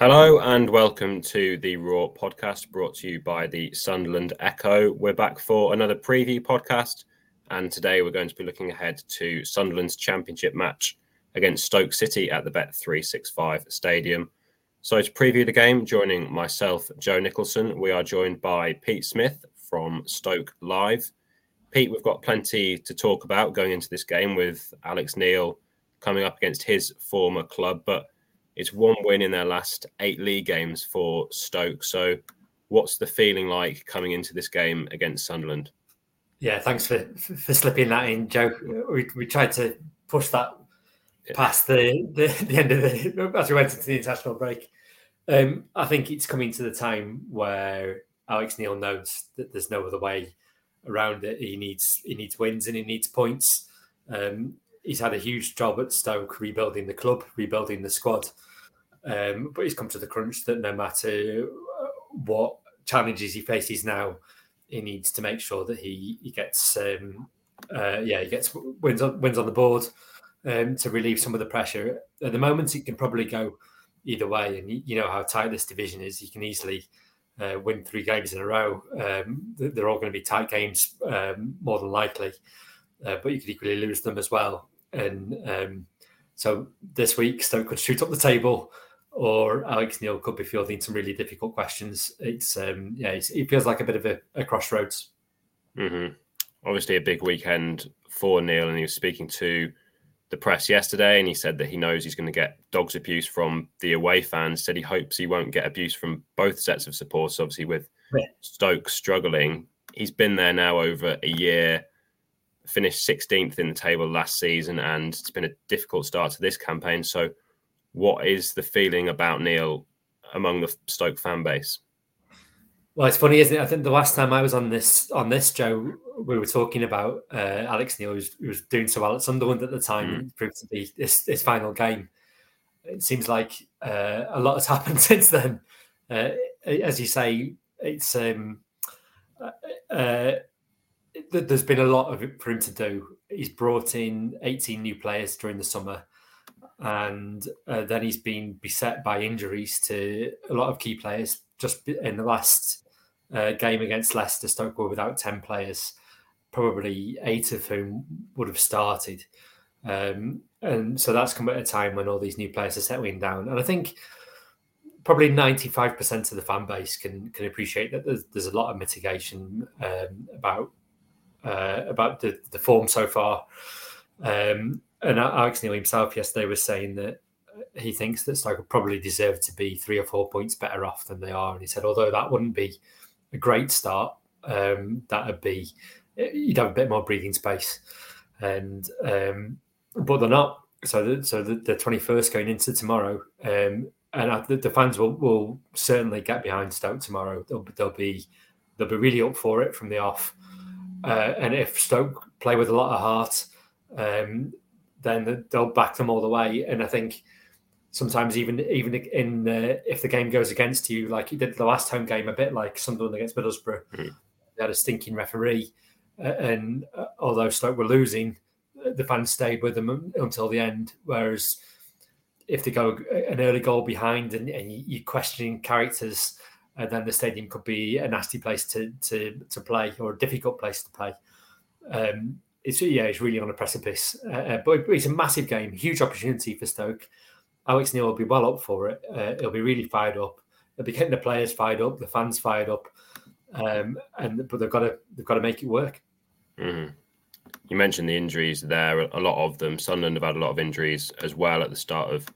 [0.00, 4.92] Hello and welcome to the Roar podcast brought to you by the Sunderland Echo.
[4.92, 7.04] We're back for another preview podcast,
[7.50, 10.96] and today we're going to be looking ahead to Sunderland's championship match
[11.34, 14.30] against Stoke City at the Bet365 Stadium.
[14.80, 19.44] So, to preview the game, joining myself, Joe Nicholson, we are joined by Pete Smith
[19.54, 21.12] from Stoke Live.
[21.72, 25.58] Pete, we've got plenty to talk about going into this game with Alex Neil
[26.00, 28.06] coming up against his former club, but
[28.56, 31.84] it's one win in their last eight league games for Stoke.
[31.84, 32.16] So,
[32.68, 35.70] what's the feeling like coming into this game against Sunderland?
[36.40, 38.52] Yeah, thanks for for slipping that in, Joe.
[38.90, 39.76] We, we tried to
[40.08, 40.50] push that
[41.34, 44.70] past the, the, the end of the as we went into the international break.
[45.28, 49.86] Um, I think it's coming to the time where Alex Neil knows that there's no
[49.86, 50.34] other way
[50.86, 51.38] around it.
[51.38, 53.68] He needs he needs wins and he needs points.
[54.08, 58.28] Um, he's had a huge job at Stoke rebuilding the club, rebuilding the squad.
[59.04, 61.48] Um, but he's come to the crunch that no matter
[61.82, 64.16] uh, what challenges he faces now,
[64.68, 67.28] he needs to make sure that he he gets um,
[67.74, 69.84] uh, yeah he gets wins on wins on the board
[70.44, 72.00] um, to relieve some of the pressure.
[72.22, 73.58] At the moment, it can probably go
[74.04, 76.18] either way, and you, know how tight this division is.
[76.18, 76.84] He can easily
[77.40, 78.82] uh, win three games in a row.
[78.98, 82.32] Um, they're all going to be tight games, um, more than likely,
[83.04, 84.68] uh, but you could equally lose them as well.
[84.92, 85.86] And um,
[86.34, 88.72] so this week, Stoke could shoot up the table
[89.12, 92.12] or Alex Neil could be fielding some really difficult questions.
[92.20, 95.08] It's um, yeah, it's, it feels like a bit of a, a crossroads.
[95.76, 96.14] Mm-hmm.
[96.64, 99.72] Obviously, a big weekend for Neil, and he was speaking to
[100.30, 103.26] the press yesterday, and he said that he knows he's going to get dogs abuse
[103.26, 104.64] from the away fans.
[104.64, 107.40] Said he hopes he won't get abuse from both sets of supporters.
[107.40, 108.26] Obviously, with yeah.
[108.40, 111.84] Stoke struggling, he's been there now over a year.
[112.70, 116.56] Finished 16th in the table last season, and it's been a difficult start to this
[116.56, 117.02] campaign.
[117.02, 117.30] So
[117.92, 119.86] what is the feeling about Neil
[120.34, 121.80] among the Stoke fan base?
[122.94, 123.60] Well, it's funny, isn't it?
[123.60, 126.82] I think the last time I was on this on this Joe, we were talking
[126.82, 129.80] about uh, Alex Neil, who was, who was, doing so well at Sunderland at the
[129.80, 130.36] time, mm.
[130.36, 132.08] proved to be his, his final game.
[132.84, 135.60] It seems like uh, a lot has happened since then.
[136.10, 136.30] Uh,
[136.64, 138.60] as you say, it's um,
[139.40, 140.32] uh, uh,
[141.30, 143.16] there's been a lot of it for him to do.
[143.28, 146.04] He's brought in 18 new players during the summer
[146.80, 151.40] and uh, then he's been beset by injuries to a lot of key players.
[151.58, 152.86] Just in the last
[153.34, 155.92] uh, game against Leicester, Stoke were without ten players,
[156.52, 158.04] probably eight of whom
[158.34, 159.24] would have started,
[159.84, 163.18] um, and so that's come at a time when all these new players are settling
[163.18, 163.48] down.
[163.48, 163.96] And I think
[165.04, 168.56] probably ninety five percent of the fan base can can appreciate that there's, there's a
[168.56, 170.70] lot of mitigation um, about
[171.44, 173.46] uh, about the, the form so far.
[174.22, 177.22] Um, and Alex Neil himself yesterday was saying that
[177.74, 181.20] he thinks that Stoke probably deserve to be three or four points better off than
[181.20, 181.52] they are.
[181.52, 182.74] And he said, although that wouldn't be
[183.32, 184.14] a great start,
[184.44, 185.68] um, that would be
[186.16, 187.80] you'd have a bit more breathing space.
[188.40, 189.58] And um,
[189.94, 190.60] but they're not.
[190.84, 195.12] So the, so the twenty first going into tomorrow, um, and the, the, fans will,
[195.12, 197.44] will certainly get behind Stoke tomorrow.
[197.46, 198.24] They'll, they'll be
[198.76, 200.34] they'll be really up for it from the off.
[201.04, 203.46] Uh, and if Stoke play with a lot of heart,
[203.96, 204.52] um,
[205.02, 206.64] then they'll back them all the way.
[206.64, 207.22] And I think
[207.90, 211.64] sometimes even even in the, if the game goes against you, like he did the
[211.64, 214.08] last home game, a bit like Sunderland against Middlesbrough, mm-hmm.
[214.56, 215.72] they had a stinking referee,
[216.22, 218.36] uh, and uh, although Stoke were losing,
[218.94, 220.92] the fans stayed with them until the end.
[221.04, 221.58] Whereas
[222.48, 222.98] if they go
[223.28, 226.36] an early goal behind and, and you're questioning characters,
[226.76, 230.18] uh, then the stadium could be a nasty place to to to play or a
[230.18, 231.14] difficult place to play.
[231.90, 234.16] Um, it's yeah, it's really on a precipice.
[234.26, 237.08] Uh, uh but it's a massive game, huge opportunity for Stoke.
[237.68, 239.02] Alex Neil will be well up for it.
[239.12, 240.40] Uh, he'll be really fired up.
[240.76, 242.88] They'll be getting the players fired up, the fans fired up,
[243.54, 246.02] um, and but they've got to they've got to make it work.
[246.58, 246.92] Mm-hmm.
[247.68, 249.78] You mentioned the injuries there, a lot of them.
[249.78, 252.26] Sunderland have had a lot of injuries as well at the start of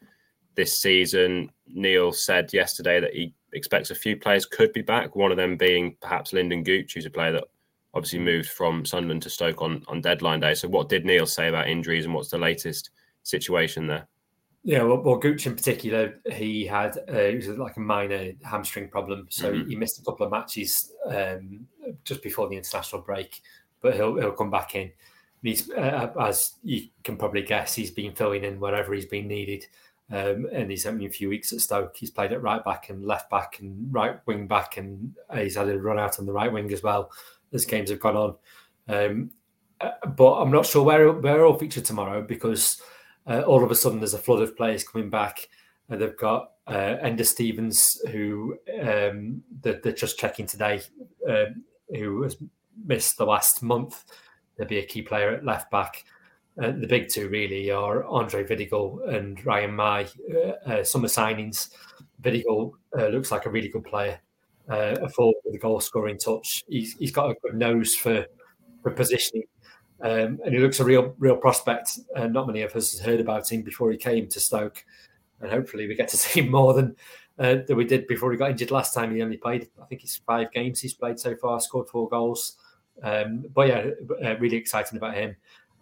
[0.55, 1.51] this season.
[1.67, 5.17] Neil said yesterday that he expects a few players could be back.
[5.17, 7.45] One of them being perhaps Lynden Gooch, who's a player that
[7.95, 10.55] obviously moved from Sunderland to Stoke on, on deadline day.
[10.55, 12.91] So, what did Neil say about injuries and what's the latest
[13.23, 14.07] situation there?
[14.65, 18.89] Yeah, well, well Gooch in particular, he had uh, it was like a minor hamstring
[18.89, 19.69] problem, so mm-hmm.
[19.69, 21.67] he missed a couple of matches um,
[22.03, 23.43] just before the international break,
[23.83, 24.91] but he'll he'll come back in.
[25.43, 29.67] He's uh, as you can probably guess, he's been filling in wherever he's been needed.
[30.11, 31.97] Um, and he's only a few weeks at Stoke.
[31.97, 35.69] He's played at right back and left back and right wing back, and he's had
[35.69, 37.11] a run out on the right wing as well
[37.53, 38.37] as games have gone on.
[38.89, 39.31] Um,
[39.81, 42.81] uh, but I'm not sure where where it'll feature tomorrow because
[43.27, 45.49] uh, all of a sudden there's a flood of players coming back,
[45.89, 50.81] And they've got uh, Enda Stevens, who um, they're, they're, just checking today,
[51.29, 52.37] um, who has
[52.85, 54.05] missed the last month.
[54.57, 56.05] There'll be a key player at left back.
[56.63, 60.11] Uh, the big two really are Andre Vidigal and Ryan Mmaee.
[60.33, 61.71] Uh, uh, summer signings.
[62.23, 64.21] Vidigal uh, looks like a really good player,
[64.71, 66.65] uh, a forward with a goal scoring touch.
[66.69, 68.27] He's, he's got a good nose for
[68.83, 69.45] for positioning,
[70.03, 71.99] um, and he looks a real real prospect.
[72.15, 74.85] Uh, not many of us heard about him before he came to Stoke,
[75.41, 76.95] and hopefully we get to see him more than
[77.39, 79.15] uh, than we did before he got injured last time.
[79.15, 82.57] He only played, I think, it's five games he's played so far, scored four goals.
[83.03, 85.35] Um, but yeah, really exciting about him.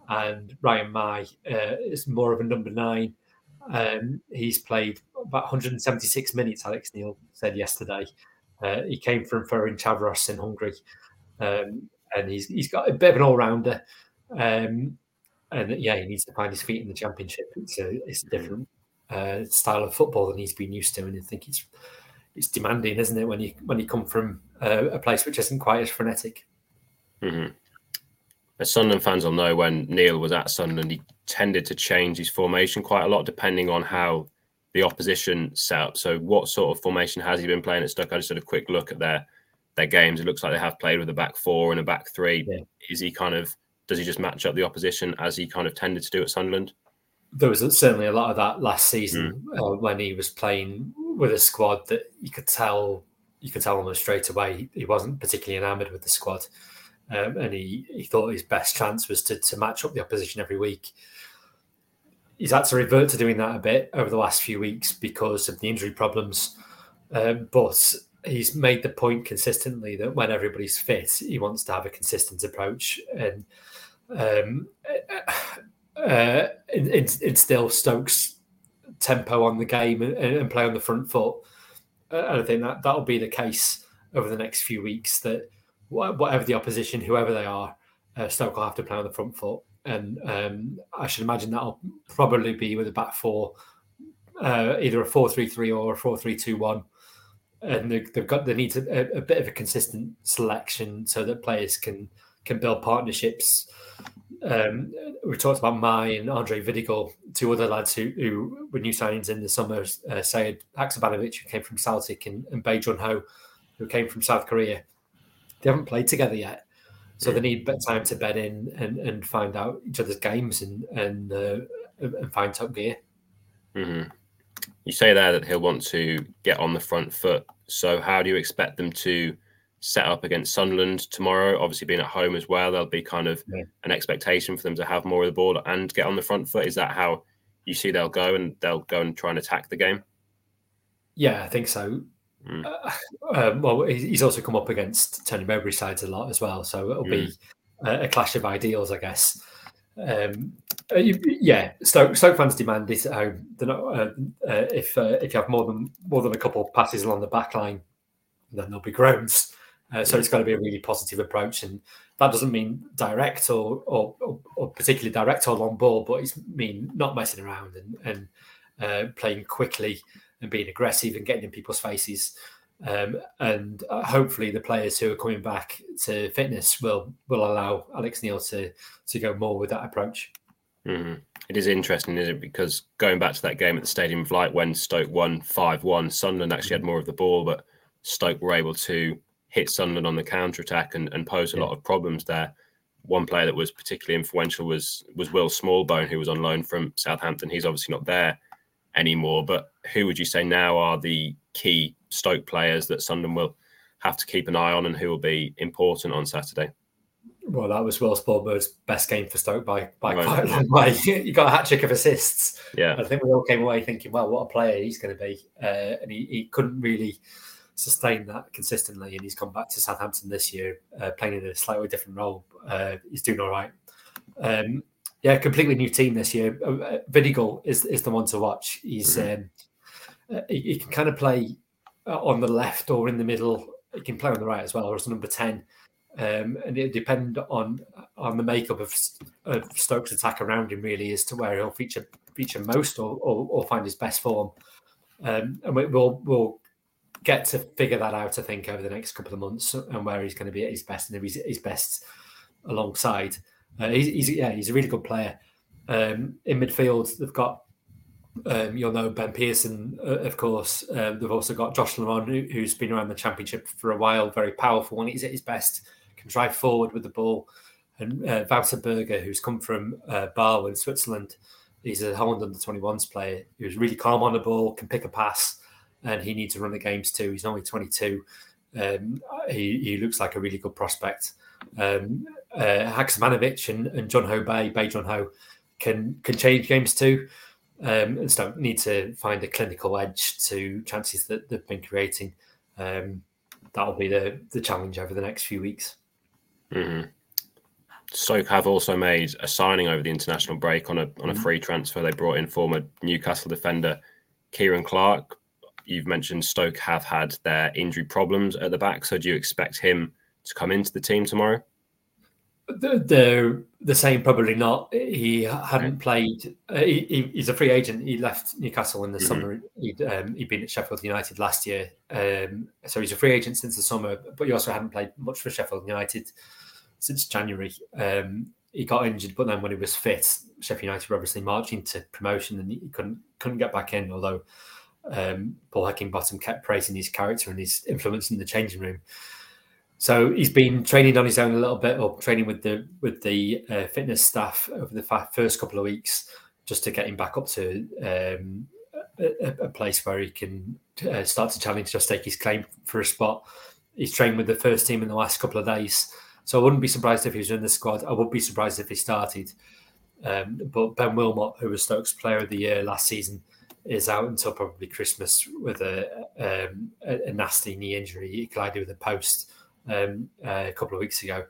[0.09, 3.13] And Ryan Mmaee uh, is more of a number nine.
[3.71, 6.65] Um, he's played about 176 minutes.
[6.65, 8.05] Alex Neil said yesterday.
[8.61, 10.73] Uh, he came from Ferencvaros in Hungary,
[11.39, 13.81] um, and he's he's got a bit of an all rounder.
[14.31, 14.97] Um,
[15.51, 17.45] and yeah, he needs to find his feet in the championship.
[17.55, 18.67] It's a it's a different
[19.09, 21.65] uh, style of football than he's been used to, and I think it's
[22.35, 25.59] it's demanding, isn't it, when you when you come from uh, a place which isn't
[25.59, 26.45] quite as frenetic.
[27.21, 27.53] Mm-hmm.
[28.59, 32.29] As Sunderland fans will know, when Neil was at Sunderland, he tended to change his
[32.29, 34.27] formation quite a lot depending on how
[34.73, 35.97] the opposition set up.
[35.97, 38.13] So, what sort of formation has he been playing at Stoke?
[38.13, 39.25] I just had a quick look at their
[39.75, 40.19] their games.
[40.19, 42.45] It looks like they have played with a back four and a back three.
[42.47, 42.63] Yeah.
[42.89, 43.55] Is he kind of
[43.87, 46.29] does he just match up the opposition as he kind of tended to do at
[46.29, 46.73] Sunderland?
[47.31, 49.59] There was certainly a lot of that last season mm.
[49.59, 53.03] uh, when he was playing with a squad that you could tell
[53.39, 56.45] you could tell almost straight away he wasn't particularly enamoured with the squad,
[57.09, 60.41] um, and he, he thought his best chance was to to match up the opposition
[60.41, 60.91] every week.
[62.37, 65.47] He's had to revert to doing that a bit over the last few weeks because
[65.47, 66.57] of the injury problems,
[67.11, 67.95] um, but
[68.25, 72.43] he's made the point consistently that when everybody's fit, he wants to have a consistent
[72.43, 73.45] approach and
[74.09, 74.67] um,
[75.95, 78.35] uh, instill Stokes
[78.99, 81.35] tempo on the game and, and, play on the front foot.
[82.11, 85.19] Uh, and I think that that'll be the case over the next few weeks.
[85.21, 85.49] That
[85.93, 87.75] whatever the opposition, whoever they are,
[88.17, 89.61] uh, Stoke will have to play on the front foot.
[89.85, 93.53] And um, I should imagine that'll probably be with a back four,
[94.41, 96.83] uh, either a four-three-three or a four-three-two-one
[97.63, 101.77] and they've got they need a, a, bit of a consistent selection so that players
[101.77, 102.09] can
[102.45, 103.69] can build partnerships.
[104.43, 104.93] Um,
[105.25, 109.29] we talked about Mmaee and Andre Vidigal, two other lads who, who were new signings
[109.29, 109.85] in the summer.
[110.09, 113.23] Uh, Sead Haksabanovic, who came from Celtic, and, and Bae Jun Ho,
[113.77, 114.83] who came from South Korea.
[115.63, 116.65] They haven't played together yet,
[117.17, 120.83] so they need time to bed in and, and find out each other's games and
[120.95, 121.59] and uh,
[121.99, 122.97] and find top gear.
[123.75, 124.09] Mm-hmm.
[124.85, 127.45] You say there that he'll want to get on the front foot.
[127.67, 129.35] So how do you expect them to
[129.79, 131.61] set up against Sunderland tomorrow?
[131.61, 133.63] Obviously, being at home as well, there'll be kind of yeah.
[133.85, 136.47] an expectation for them to have more of the ball and get on the front
[136.47, 136.67] foot.
[136.67, 137.23] Is that how
[137.65, 140.03] you see they'll go and they'll go and try and attack the game?
[141.15, 142.01] Yeah, I think so.
[142.47, 142.65] Mm.
[142.65, 146.63] Uh, uh, well, he's also come up against Tony Mowbray sides a lot as well,
[146.63, 147.11] so it'll mm.
[147.11, 147.33] be
[147.85, 149.41] a, a, clash of ideals, I guess.
[149.97, 150.53] Um,
[150.91, 153.45] uh, yeah, Stoke, Stoke fans demand this at home.
[153.57, 154.11] They're not, uh,
[154.47, 157.21] uh, if uh, if you have more than more than a couple of passes along
[157.21, 157.81] the back line,
[158.51, 159.53] then there'll be groans.
[159.93, 161.79] Uh, so it's got to be a really positive approach, and
[162.17, 166.37] that doesn't mean direct or or, or, or particularly direct or long ball, but it's
[166.53, 168.27] mean not messing around and and
[168.81, 170.01] uh, playing quickly
[170.43, 172.35] and being aggressive and getting in people's faces.
[172.85, 177.85] Um, and uh, hopefully, the players who are coming back to fitness will will allow
[177.95, 178.71] Alex Neil to
[179.07, 180.31] to go more with that approach.
[180.85, 181.13] Mm-hmm.
[181.49, 182.41] It is interesting, is it?
[182.41, 185.83] Because going back to that game at the Stadium of Light when Stoke won five
[185.83, 187.65] one, Sunderland actually had more of the ball, but
[188.01, 191.63] Stoke were able to hit Sunderland on the counter attack and, and pose a yeah.
[191.63, 192.53] lot of problems there.
[193.03, 196.91] One player that was particularly influential was was Will Smallbone, who was on loan from
[196.97, 197.49] Southampton.
[197.49, 198.37] He's obviously not there
[198.95, 203.55] anymore, but who would you say now are the key Stoke players that Sunderland will
[203.99, 206.71] have to keep an eye on and who will be important on Saturday?
[207.45, 210.25] Well, that was Will Smallbone's best game for Stoke by by right.
[210.25, 210.93] quite a long way.
[210.93, 212.61] he got a hat trick of assists.
[212.77, 215.21] Yeah, I think we all came away thinking, well, what a player he's going to
[215.21, 217.19] be, uh, and he, he couldn't really
[217.75, 219.13] sustain that consistently.
[219.15, 222.45] And he's come back to Southampton this year, uh, playing in a slightly different role.
[222.65, 223.71] Uh, he's doing all right.
[224.39, 224.83] Um,
[225.23, 226.59] yeah, completely new team this year.
[226.63, 228.79] Uh, Vidigal is is the one to watch.
[228.83, 229.49] He's um,
[230.33, 231.55] uh, he, he, can kind of play
[232.05, 233.65] uh, on the left or in the middle.
[233.93, 235.63] He can play on the right as well, or as a number ten.
[236.17, 237.79] Um, and it depend on
[238.17, 238.93] on the makeup of,
[239.45, 243.47] of Stokes' attack around him really as to where he'll feature feature most or, or,
[243.49, 244.51] or find his best form.
[245.23, 246.59] Um, and we, will we'll
[247.23, 250.21] get to figure that out, I think, over the next couple of months and where
[250.21, 252.03] he's going to be at his best and if he's his best
[252.65, 253.37] alongside.
[253.79, 255.39] Uh, he's, he's, yeah, he's a really good player.
[255.87, 257.63] Um, in midfield, they've got
[258.45, 260.83] Um, you'll know Ben Pearson, uh, of course.
[260.89, 264.31] Um, they've also got Josh Laurent, who, has been around the championship for a while,
[264.31, 265.81] very powerful when he's at his best,
[266.17, 267.47] can drive forward with the ball.
[267.99, 271.35] And uh, Wouter Burger, who's come from uh, Basel in Switzerland,
[271.83, 275.09] he's a Holland under 21s player who's really calm on the ball, can pick a
[275.09, 275.59] pass,
[276.03, 277.31] and he needs to run the games too.
[277.31, 278.25] He's only 22.
[278.75, 281.33] Um, he, he, looks like a really good prospect.
[281.77, 282.25] Um,
[282.55, 285.29] uh, Haksabanovic and, and Jun Ho Bae, Bae Jun Ho,
[285.79, 287.27] can can change games too.
[287.81, 292.33] Um, and so need to find a clinical edge to chances that they've been creating.
[292.77, 293.23] Um,
[293.73, 295.97] that'll be the the challenge over the next few weeks.
[296.71, 297.09] Mm-hmm.
[298.11, 301.41] Stoke have also made a signing over the international break on a on a mm-hmm.
[301.41, 302.01] free transfer.
[302.01, 303.99] They brought in former Newcastle defender
[304.51, 305.37] Ciaran Clark.
[305.85, 309.79] You've mentioned Stoke have had their injury problems at the back, so do you expect
[309.79, 310.13] him
[310.45, 311.61] to come into the team tomorrow?
[312.67, 314.93] They're the same, probably not.
[314.93, 316.55] He hadn't played.
[316.69, 318.07] Uh, he, he's a free agent.
[318.07, 319.27] He left Newcastle in the mm-hmm.
[319.27, 319.61] summer.
[319.79, 323.57] He'd, um, he'd been at Sheffield United last year, um, so he's a free agent
[323.57, 324.17] since the summer.
[324.37, 326.31] But he also hadn't played much for Sheffield United
[326.99, 327.73] since January.
[327.97, 330.25] Um, he got injured, but then when he was fit,
[330.61, 334.11] Sheffield United were obviously marching to promotion, and he couldn't couldn't get back in.
[334.11, 334.43] Although
[335.11, 339.01] um, Paul Heckingbottom kept praising his character and his influence in the changing room.
[340.03, 343.21] So he's been training on his own a little bit, or training with the with
[343.21, 346.29] the uh, fitness staff over the first couple of weeks,
[346.65, 348.67] just to get him back up to um,
[349.17, 350.77] a, a, place where he can
[351.09, 353.47] uh, start to challenge, just take his claim for a spot.
[353.95, 356.81] He's trained with the first team in the last couple of days, so I wouldn't
[356.81, 358.03] be surprised if he was in the squad.
[358.03, 359.53] I would be surprised if he started.
[360.25, 363.41] Um, but Ben Wilmot, who was Stokes Player of the Year last season,
[363.85, 368.29] is out until probably Christmas with a, um, a, a nasty knee injury.
[368.29, 369.49] He collided with a post
[369.89, 371.45] um, uh, a couple of weeks ago.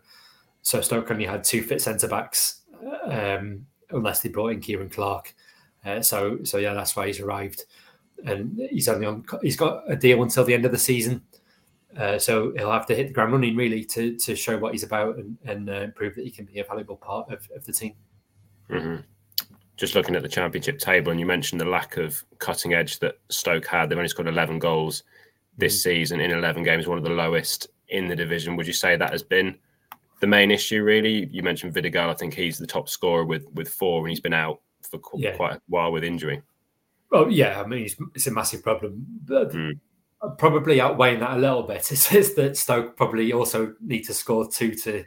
[0.61, 2.61] So Stoke only had two fit centre backs,
[3.05, 5.35] um, unless they brought in Ciaran Clark.
[5.85, 7.65] Uh, so so yeah, that's why he's arrived,
[8.25, 9.25] and he's only on.
[9.41, 11.21] He's got a deal until the end of the season,
[11.97, 14.83] uh, so he'll have to hit the ground running really to to show what he's
[14.83, 17.73] about and, and uh, prove that he can be a valuable part of, of the
[17.73, 17.93] team.
[18.69, 19.01] Mm-hmm.
[19.75, 23.19] Just looking at the championship table, and you mentioned the lack of cutting edge that
[23.29, 23.89] Stoke had.
[23.89, 25.03] They've only scored 11 goals
[25.57, 25.89] this mm-hmm.
[25.89, 28.55] season in 11 games, one of the lowest in the division.
[28.55, 29.55] Would you say that has been
[30.19, 30.83] the main issue?
[30.83, 32.09] Really, you mentioned Vidigal.
[32.09, 35.35] I think he's the top scorer with with four, and he's been out for yeah.
[35.35, 36.41] quite a while with injury.
[37.09, 39.05] Well, yeah, I mean, it's, it's a massive problem.
[39.23, 39.79] But mm.
[40.37, 44.73] Probably outweighing that a little bit is, that Stoke probably also need to score two
[44.75, 45.03] to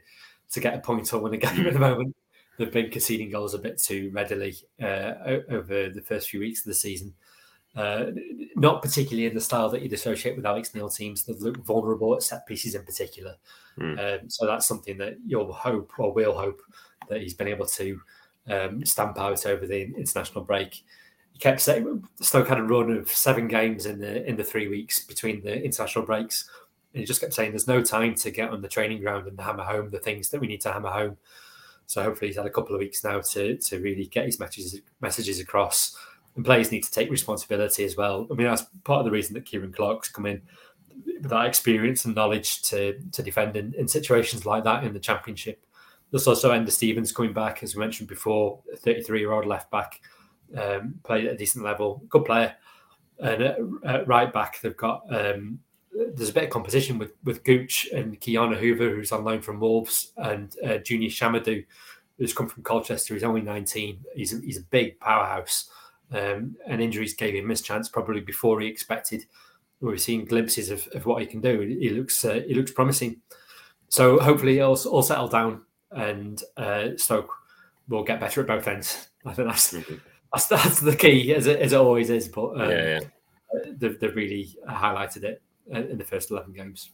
[0.53, 1.67] to get a point or win a game mm.
[1.67, 2.15] at the moment.
[2.59, 5.13] They've been conceding goals a bit too readily uh,
[5.51, 7.13] over the first few weeks of the season.
[7.77, 8.07] Uh,
[8.55, 12.15] not particularly in the style that you'd associate with Alex Neil teams that look vulnerable
[12.15, 13.35] at set pieces in particular.
[13.79, 14.23] Mm.
[14.23, 16.63] Um, so that's something that you'll hope or will hope
[17.11, 18.01] that he's been able to
[18.49, 20.85] um, stamp out over the international break.
[21.33, 24.69] He kept saying Stoke had a run of seven games in the in the three
[24.69, 26.49] weeks between the international breaks,
[26.95, 29.39] and he just kept saying there's no time to get on the training ground and
[29.39, 31.19] hammer home the things that we need to hammer home.
[31.85, 34.81] So hopefully he's had a couple of weeks now to to really get his messages
[35.03, 35.95] messages across
[36.37, 38.27] and players need to take responsibility as well.
[38.31, 40.43] I mean, that's part of the reason that Ciaran Clark's come in
[41.05, 45.01] with that experience and knowledge to to defend in, in situations like that in the
[45.01, 45.65] championship.
[46.11, 49.71] There's also Enda Stevens coming back, as we mentioned before, a 33 year old left
[49.71, 50.01] back,
[50.57, 52.55] um, played at a decent level, good player.
[53.19, 55.59] And at, at right back, they've got um,
[56.15, 60.13] there's a bit of competition with with Gooch and Ki-Jana who's on loan from Wolves,
[60.19, 61.65] and uh, Junior Tchamadeu,
[62.19, 63.15] who's come from Colchester.
[63.15, 64.05] He's only 19.
[64.15, 65.71] He's a, he's a big powerhouse
[66.13, 69.25] um, and injuries gave him his chance probably before he expected.
[69.81, 71.61] We've seen glimpses of, of what he can do.
[71.61, 73.21] He looks uh, he looks promising.
[73.89, 77.33] So hopefully he'll all settle down and uh, Stoke
[77.89, 79.11] will get better at both ends.
[79.25, 79.97] I think that's mm-hmm.
[80.33, 82.29] that's, that's the key as it, as it always is.
[82.29, 83.01] But um, yeah, yeah.
[83.55, 86.91] Uh, they've, they've really highlighted it uh, in the first eleven games.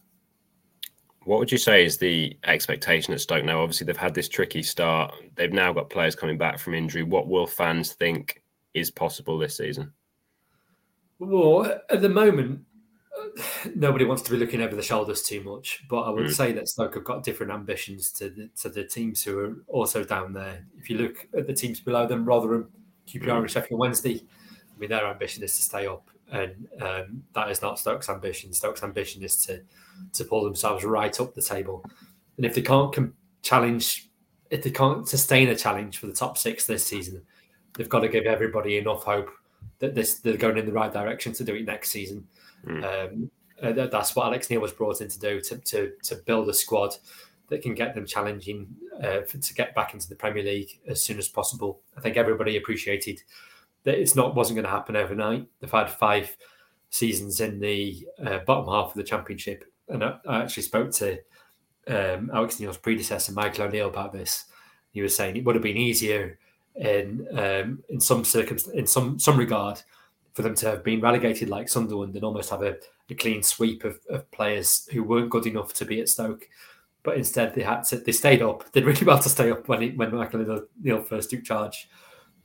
[1.25, 3.61] What would you say is the expectation at Stoke now?
[3.61, 5.15] Obviously, they've had this tricky start.
[5.35, 7.03] They've now got players coming back from injury.
[7.03, 8.42] What will fans think
[8.73, 9.91] is possible this season?
[11.19, 12.61] Well, at the moment,
[13.75, 15.83] nobody wants to be looking over the shoulders too much.
[15.89, 16.33] But I would mm.
[16.33, 20.03] say that Stoke have got different ambitions to the, to the teams who are also
[20.03, 20.65] down there.
[20.77, 22.69] If you look at the teams below them, Rotherham,
[23.07, 23.39] QPR, mm.
[23.39, 24.23] and Sheffield Wednesday,
[24.75, 28.53] I mean, their ambition is to stay up, and um, that is not Stoke's ambition.
[28.53, 29.61] Stoke's ambition is to
[30.13, 31.85] to pull themselves right up the table,
[32.37, 33.13] and if they can't com-
[33.43, 34.09] challenge,
[34.49, 37.21] if they can't sustain a challenge for the top six this season,
[37.77, 39.29] they've got to give everybody enough hope
[39.79, 42.27] that this they're going in the right direction to do it next season.
[42.65, 42.83] Mm.
[42.83, 46.49] Um, uh, that's what Alex Neil was brought in to do to, to, to build
[46.49, 46.95] a squad
[47.49, 48.67] that can get them challenging
[49.01, 51.81] uh, for, to get back into the Premier League as soon as possible.
[51.97, 53.21] I think everybody appreciated
[53.83, 55.47] that it's not wasn't going to happen overnight.
[55.59, 56.35] They've had five
[56.89, 61.19] seasons in the uh, bottom half of the championship, and I, I actually spoke to
[61.87, 64.45] um, Alex Neil's predecessor, Michael O'Neill, about this.
[64.91, 66.39] He was saying it would have been easier
[66.75, 69.81] in um, in some circumstance, in some some regard,
[70.33, 72.77] for them to have been relegated like Sunderland and almost have a,
[73.09, 76.47] a clean sweep of, of, players who weren't good enough to be at Stoke.
[77.03, 77.97] But instead, they had to.
[77.97, 78.71] They stayed up.
[78.71, 81.89] They did really well to stay up when when Michael O'Neill first took charge.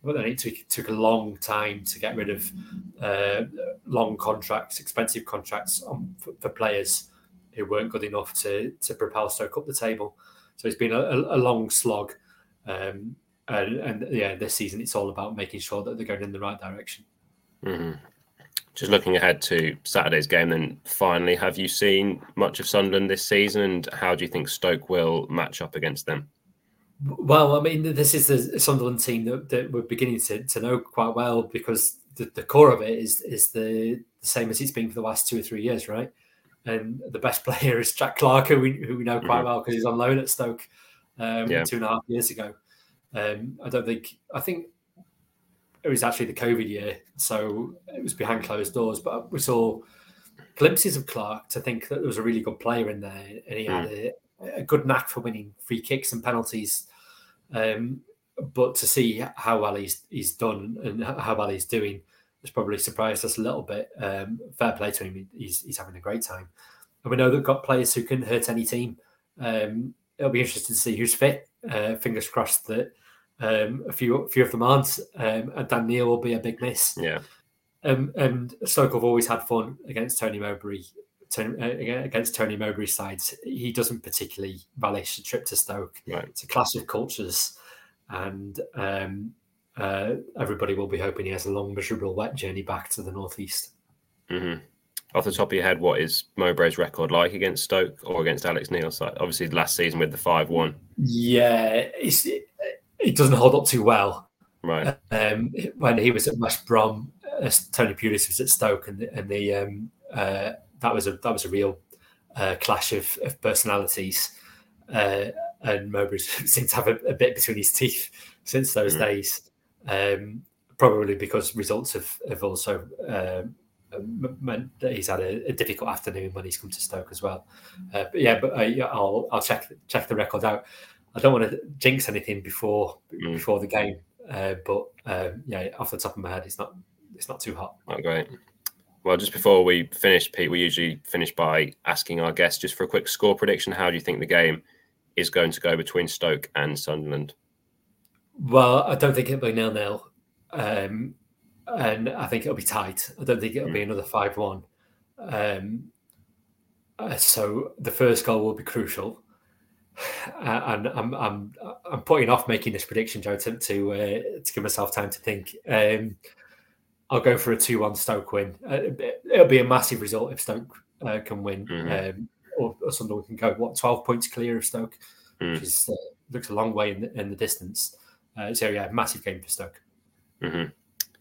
[0.02, 2.52] But then it took, took a long time to get rid of
[3.02, 3.42] uh,
[3.84, 7.08] long contracts, expensive contracts on, for, for players
[7.52, 10.16] who weren't good enough to to propel Stoke up the table.
[10.56, 12.14] So it's been a, a, a long slog,
[12.66, 13.14] um,
[13.48, 16.40] and, and, yeah, this season it's all about making sure that they're going in the
[16.40, 17.04] right direction.
[17.64, 17.92] Mm-hmm.
[18.74, 23.24] Just looking ahead to Saturday's game, then finally, have you seen much of Sunderland this
[23.24, 26.28] season, and how do you think Stoke will match up against them?
[27.04, 30.78] Well, I mean, this is the Sunderland team that, that we're beginning to, to know
[30.78, 34.70] quite well because the, the core of it is is the, the same as it's
[34.70, 36.12] been for the last two or three years, right?
[36.68, 39.46] and the best player is Jack Clarke, who we, who we know quite mm-hmm.
[39.46, 40.68] well because he's on loan at Stoke
[41.18, 41.64] um, yeah.
[41.64, 42.54] two and a half years ago.
[43.14, 44.66] Um, I don't think I think
[45.82, 49.00] it was actually the COVID year, so it was behind closed doors.
[49.00, 49.80] But we saw
[50.56, 53.58] glimpses of Clarke to think that there was a really good player in there, and
[53.58, 53.70] he mm.
[53.70, 56.88] had a, a, good knack for winning free kicks and penalties.
[57.52, 58.00] Um,
[58.54, 62.02] but to see how well he's he's done and how well he's doing
[62.42, 63.88] has probably surprised us a little bit.
[63.98, 66.48] Um, fair play to him; he's, he's having a great time,
[67.02, 68.96] and we know they've got players who can hurt any team.
[69.40, 71.48] Um, it'll be interesting to see who's fit.
[71.68, 72.92] Uh, fingers crossed that
[73.40, 76.38] um, a few a few of them aren't, um, and Dan Neil will be a
[76.38, 76.98] big miss.
[77.00, 77.20] Yeah.
[77.84, 80.82] Um, and Stoke have always had fun against Tony Mowbray.
[81.36, 86.00] Uh, against Tony Mowbray's sides, he doesn't particularly relish a trip to Stoke.
[86.06, 86.24] Right.
[86.24, 87.58] It's a clash of cultures,
[88.08, 89.32] and um,
[89.76, 93.12] uh, everybody will be hoping he has a long, miserable, wet journey back to the
[93.12, 93.72] northeast.
[94.30, 94.64] Mm-hmm.
[95.14, 98.46] Off the top of your head, what is Mowbray's record like against Stoke or against
[98.46, 99.18] Alex Neil's side?
[99.20, 100.76] Obviously, last season with the five-one.
[100.96, 102.44] Yeah, it,
[102.98, 104.28] it doesn't hold up too well.
[104.62, 104.96] Right.
[105.10, 109.14] Um, when he was at West Brom, uh, Tony Pulis was at Stoke, and the,
[109.14, 111.78] and the um, uh, that was a that was a real
[112.36, 114.34] uh, clash of, of personalities.
[114.92, 115.26] Uh,
[115.62, 118.10] and Mowbray seemed to have a, a, bit between his teeth
[118.44, 119.00] since those mm.
[119.00, 119.48] days
[119.86, 120.42] um,
[120.78, 123.54] probably because results have, have also um,
[124.40, 127.46] meant that he's had a, a, difficult afternoon when he's come to Stoke as well.
[127.92, 130.66] Uh, but yeah, but uh, yeah, I'll I'll check check the record out.
[131.18, 133.34] I don't want to jinx anything before mm.
[133.34, 133.96] before the game,
[134.30, 136.74] uh, but um, yeah, off the top of my head, it's not
[137.16, 137.74] it's not too hot.
[137.88, 138.28] Oh, great.
[139.02, 142.84] Well, just before we finish, Pete, we usually finish by asking our guests just for
[142.84, 143.72] a quick score prediction.
[143.72, 144.62] How do you think the game
[145.16, 147.34] is going to go between Stoke and Sunderland?
[148.38, 150.08] Well, I don't think it'll be nil nil,
[150.52, 151.14] um,
[151.66, 153.10] and I think it'll be tight.
[153.20, 153.74] I don't think it'll mm.
[153.74, 154.62] be another five one.
[155.18, 155.90] Um,
[156.98, 159.22] uh, so the first goal will be crucial,
[160.40, 161.54] and I'm I'm
[161.90, 165.18] I'm putting off making this prediction, Joe, to to, uh, to give myself time to
[165.18, 165.56] think.
[165.68, 166.16] Um,
[167.10, 168.54] I'll go for a two-one Stoke win.
[168.68, 168.80] Uh,
[169.32, 172.18] it'll be a massive result if Stoke uh, can win, mm-hmm.
[172.18, 174.98] um, or, or Sunderland can go what twelve points clear of Stoke,
[175.40, 175.54] mm.
[175.54, 175.94] which is uh,
[176.30, 177.96] looks a long way in the, in the distance.
[178.36, 179.80] Uh, so yeah, massive game for Stoke.
[180.42, 180.70] Mm-hmm.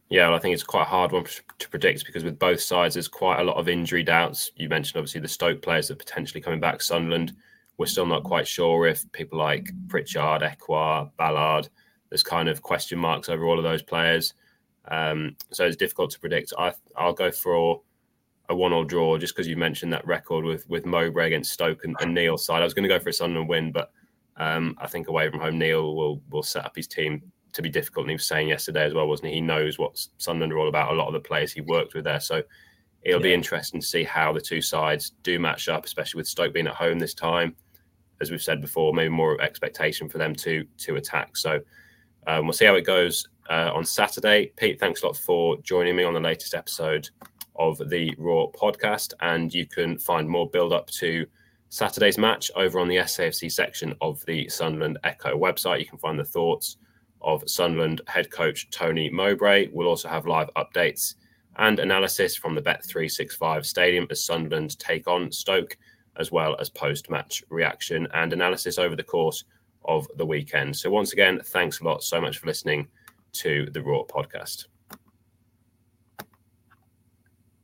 [0.10, 1.26] Yeah, well, I think it's quite a hard one
[1.60, 4.52] to predict because with both sides, there's quite a lot of injury doubts.
[4.56, 6.82] You mentioned obviously the Stoke players are potentially coming back.
[6.82, 7.36] Sunderland,
[7.78, 11.70] we're still not quite sure if people like Pritchard, Ekwah, Ballard,
[12.10, 14.34] there's kind of question marks over all of those players.
[14.88, 16.54] Um, so it's difficult to predict.
[16.58, 17.82] I, I'll go for
[18.50, 21.96] a one-all draw just because you mentioned that record with with Mowbray against Stoke and,
[22.00, 22.62] and Neil side.
[22.62, 23.92] I was going to go for a Sunderland win, but
[24.38, 27.22] um, I think away from home, Neil will will set up his team
[27.54, 28.06] to be difficult.
[28.06, 29.36] And he was saying yesterday as well, wasn't he?
[29.36, 30.94] He knows what Sunderland are all about.
[30.94, 32.42] A lot of the players he worked with there, so
[33.02, 33.28] it'll yeah.
[33.28, 36.68] be interesting to see how the two sides do match up, especially with Stoke being
[36.68, 37.56] at home this time.
[38.22, 41.38] As we've said before, maybe more expectation for them to to attack.
[41.38, 41.60] So
[42.26, 44.52] um, we'll see how it goes uh, on Saturday.
[44.58, 47.10] Pete, thanks a lot for joining me on the latest episode
[47.56, 51.26] of the Roar podcast, and you can find more build up to
[51.70, 55.80] Saturday's match over on the SAFC section of the Sunderland Echo website.
[55.80, 56.78] You can find the thoughts
[57.22, 59.70] of Sunderland head coach Tony Mowbray.
[59.72, 61.16] We'll also have live updates
[61.58, 65.78] and analysis from the Bet365 stadium as Sunderland take on Stoke,
[66.20, 69.44] as well as post match reaction and analysis over the course
[69.86, 70.76] of the weekend.
[70.76, 72.88] So, once again, thanks a lot so much for listening
[73.34, 74.66] to the Roar podcast.